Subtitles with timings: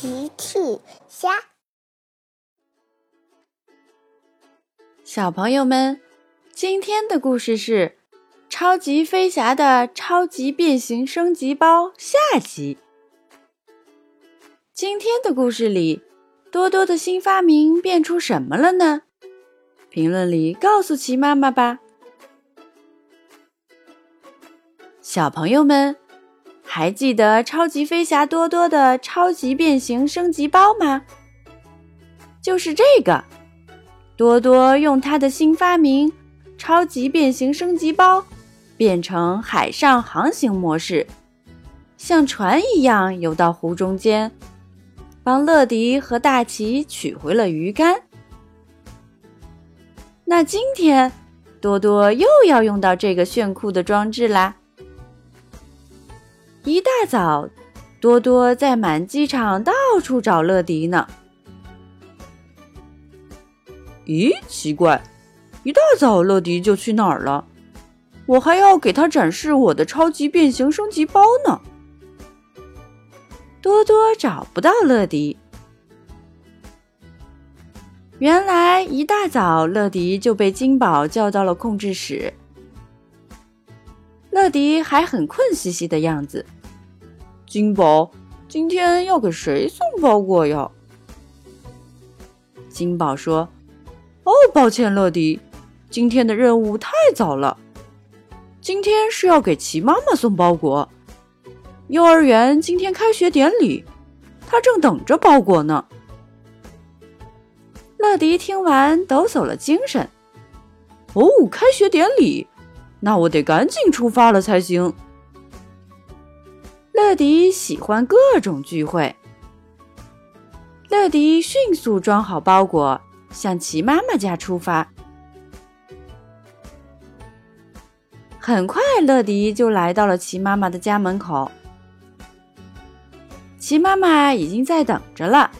[0.00, 0.58] 奇趣
[1.10, 1.28] 虾，
[5.04, 6.00] 小朋友们，
[6.54, 7.98] 今天的故事是
[8.48, 12.78] 《超级飞侠的超级变形升级包》下集。
[14.72, 16.00] 今天的故事里，
[16.50, 19.02] 多多的新发明变出什么了呢？
[19.90, 21.78] 评论里告诉奇妈妈吧。
[25.02, 25.94] 小朋友们。
[26.72, 31.02] 还记得超级飞侠多多的超级变形升级包吗？
[32.40, 33.24] 就是这个，
[34.16, 36.12] 多多用他的新发明——
[36.56, 38.24] 超级变形升级包，
[38.76, 41.08] 变成海上航行模式，
[41.96, 44.30] 像船一样游到湖中间，
[45.24, 48.00] 帮乐迪和大奇取回了鱼竿。
[50.24, 51.10] 那今天，
[51.60, 54.54] 多多又要用到这个炫酷的装置啦！
[56.64, 57.48] 一大早，
[58.00, 61.06] 多多在满机场到处找乐迪呢。
[64.04, 65.02] 咦，奇怪，
[65.64, 67.46] 一大早乐迪就去哪儿了？
[68.26, 71.60] 我还要给他展示我的超级变形升级包呢。
[73.62, 75.38] 多多找不到乐迪，
[78.18, 82.32] 原来一大早乐迪就被金宝叫到了控制室。
[84.30, 86.44] 乐迪还很困兮兮的样子。
[87.46, 88.10] 金宝，
[88.48, 90.70] 今天要给谁送包裹呀？
[92.68, 93.48] 金宝说
[94.22, 95.40] ：“哦，抱歉，乐迪，
[95.90, 97.56] 今天的任务太早了。
[98.60, 100.88] 今天是要给齐妈妈送包裹。
[101.88, 103.84] 幼儿园今天开学典礼，
[104.46, 105.84] 她正等着包裹呢。”
[107.98, 110.08] 乐迪听完，抖擞了精神。
[111.14, 112.46] 哦，开学典礼，
[113.00, 114.94] 那我得赶紧出发了才行。
[116.92, 119.16] 乐迪喜欢各种聚会。
[120.90, 124.86] 乐迪迅速装好包裹，向齐妈妈家出发。
[128.38, 131.50] 很快，乐迪就来到了齐妈妈的家门口。
[133.58, 135.50] 齐妈妈已经在等着了。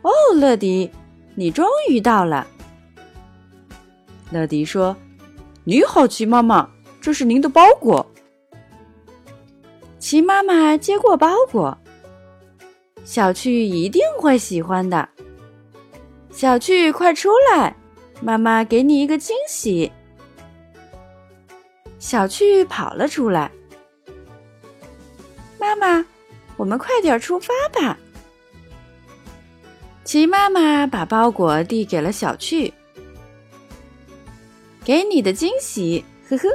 [0.00, 0.90] 哦，乐迪，
[1.34, 2.46] 你终于到了。
[4.30, 4.96] 乐迪说
[5.64, 6.68] ：“你好，齐妈妈，
[7.00, 8.04] 这是您的包裹。”
[10.00, 11.78] 齐妈妈接过包裹，
[13.04, 15.08] 小趣一定会喜欢的。
[16.32, 17.76] 小趣，快出来，
[18.20, 19.90] 妈妈给你一个惊喜。
[22.00, 23.48] 小趣跑了出来，
[25.60, 26.04] 妈妈，
[26.56, 27.96] 我们快点出发吧。
[30.02, 32.74] 齐妈妈把包裹递给了小趣，
[34.84, 36.48] 给你的惊喜，呵呵。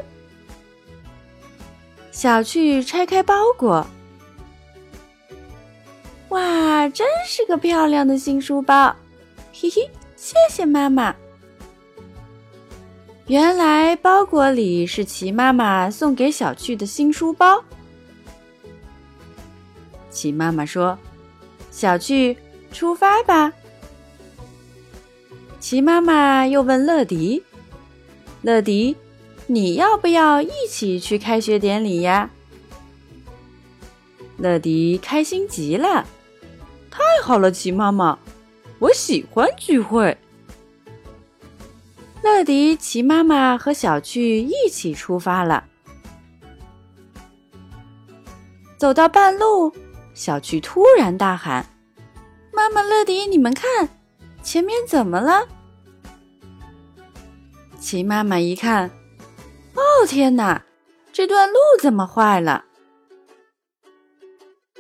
[2.12, 3.86] 小趣拆开包裹，
[6.30, 8.96] 哇，真是个漂亮的新书包！
[9.54, 11.16] 嘿嘿，谢谢妈妈。
[13.28, 17.64] 原来包裹里是齐妈妈送给小趣的新书包。
[20.10, 20.98] 齐妈妈说
[21.70, 22.36] ：“小趣，
[22.72, 23.54] 出发吧。”
[25.60, 27.44] 齐妈妈又问乐迪
[28.48, 28.96] ：“乐迪。”
[29.50, 32.30] 你要不要一起去开学典礼呀？
[34.38, 36.06] 乐迪开心极了，
[36.90, 38.20] 太好了，齐妈妈，
[38.80, 40.18] 我喜欢聚会。
[42.22, 45.64] 乐迪、齐妈妈和小趣一起出发了。
[48.78, 49.74] 走到半路，
[50.14, 51.66] 小趣突然大喊
[52.52, 53.90] ：“妈妈，乐迪，你们看，
[54.44, 55.48] 前面怎么了？”
[57.88, 58.92] 齐妈妈一看。
[59.74, 60.66] 哦天哪，
[61.14, 62.66] 这段路怎么坏了？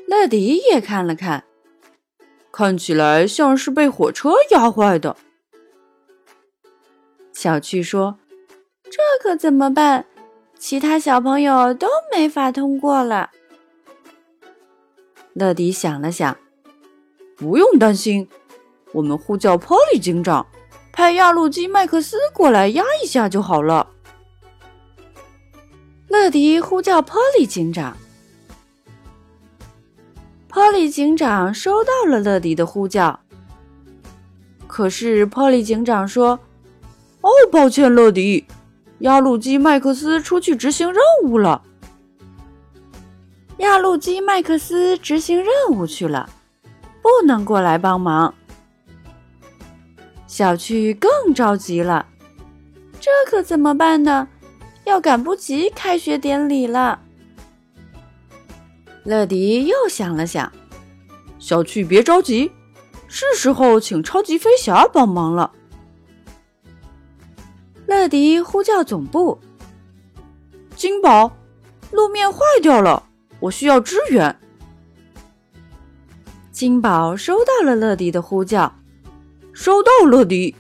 [0.10, 1.46] 乐迪也看了看，
[2.52, 5.16] 看起来像是被火车压坏的。
[7.32, 8.20] 小趣说
[8.84, 10.06] ：“这可怎么办？
[10.60, 13.30] 其他小朋友都没法通过了。”
[15.32, 16.38] 乐迪想了想，
[17.38, 18.28] 不用担心，
[18.92, 20.46] 我们呼叫波利警长，
[20.98, 23.86] 派压路机麦克斯过来压一下就好了。
[26.08, 27.96] 乐迪呼叫波利警长，
[30.48, 33.20] 波利警长收到了乐迪的呼叫。
[34.66, 36.40] 可是波利警长说
[37.22, 38.48] ：“哦，抱歉，乐迪，
[39.02, 41.62] 压路机麦克斯出去执行任务了。
[43.58, 46.28] 压路机麦克斯执行任务去了，
[47.04, 48.34] 不能过来帮忙。”
[50.28, 52.06] 小趣更着急了，
[53.00, 54.28] 这可怎么办呢？
[54.84, 57.02] 要赶不及开学典礼了。
[59.04, 60.52] 乐迪又想了想，
[61.40, 62.52] 小趣别着急，
[63.08, 65.52] 是时候请超级飞侠帮忙了。
[67.86, 69.40] 乐迪呼叫总部
[70.76, 71.32] ：“金宝，
[71.92, 73.04] 路面坏掉了，
[73.40, 74.38] 我需要支援。”
[76.52, 78.74] 金宝收到了乐迪的呼叫，
[79.58, 80.54] 收到，乐迪。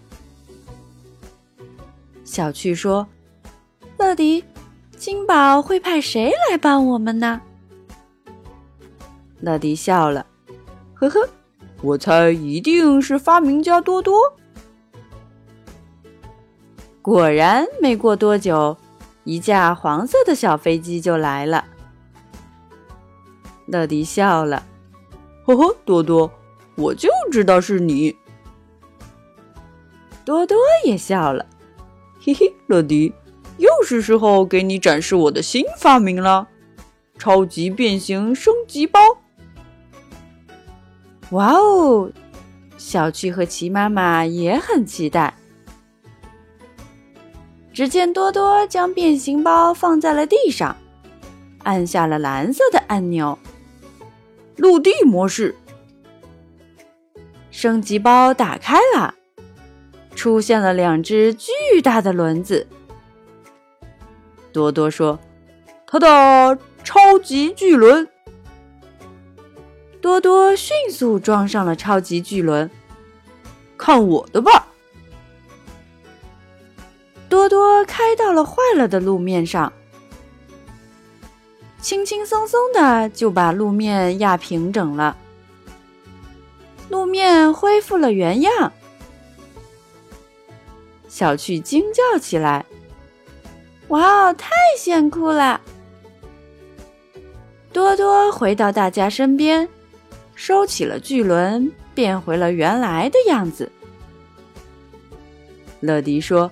[2.23, 3.07] 小趣说
[3.95, 4.43] ：“乐迪，
[4.97, 7.39] 金宝会派谁来帮我们呢？”
[9.39, 10.25] 乐迪笑了，
[10.95, 11.29] 呵呵，
[11.83, 14.35] 我猜一定是发明家多多。
[17.03, 18.75] 果然，没过多久，
[19.25, 21.63] 一架黄色的小飞机就来了。
[23.67, 24.63] 乐迪笑了，
[25.45, 26.31] 呵呵，多多，
[26.75, 28.15] 我就知道是你。
[30.27, 31.45] 多多也笑了。
[32.19, 33.13] 嘿嘿，乐迪，
[33.55, 36.49] 又是时候给你展示我的新发明了——
[37.17, 38.99] 超级变形升级包！
[41.29, 42.11] 哇哦，
[42.77, 45.33] 小趣和齐妈妈也很期待。
[47.71, 50.75] 只见多多将变形包放在了地上，
[51.63, 53.39] 按下了蓝色的按钮，
[54.57, 55.55] 陆地模式，
[57.49, 59.13] 升级包打开了。
[60.17, 61.51] 出现了两只巨
[61.83, 62.65] 大的轮子。
[64.51, 65.19] 多多说
[65.85, 68.09] ：“他的超级巨轮。”
[70.01, 72.67] 多多迅速装上了超级巨轮，
[73.77, 74.67] 看我的吧！
[77.29, 79.71] 多多开到了坏了的路面上，
[81.79, 85.15] 轻轻松松的就把路面压平整了，
[86.89, 88.71] 路面恢复了原样。
[91.17, 92.63] 小趣惊叫起来
[93.89, 95.59] ：“哇哦，太炫酷了！”
[97.73, 99.67] 多多回到大家身边，
[100.35, 103.71] 收起了巨轮，变回了原来的样子。
[105.79, 106.51] 乐迪说：“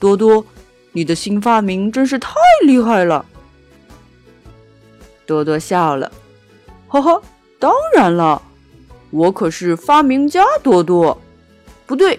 [0.00, 0.42] 多多，
[0.92, 2.32] 你的新发明真是太
[2.62, 3.26] 厉害了！”
[5.26, 6.10] 多多笑了
[6.88, 7.22] ：“呵呵，
[7.58, 8.40] 当然了，
[9.10, 11.20] 我可是发明家多多，
[11.84, 12.18] 不对。”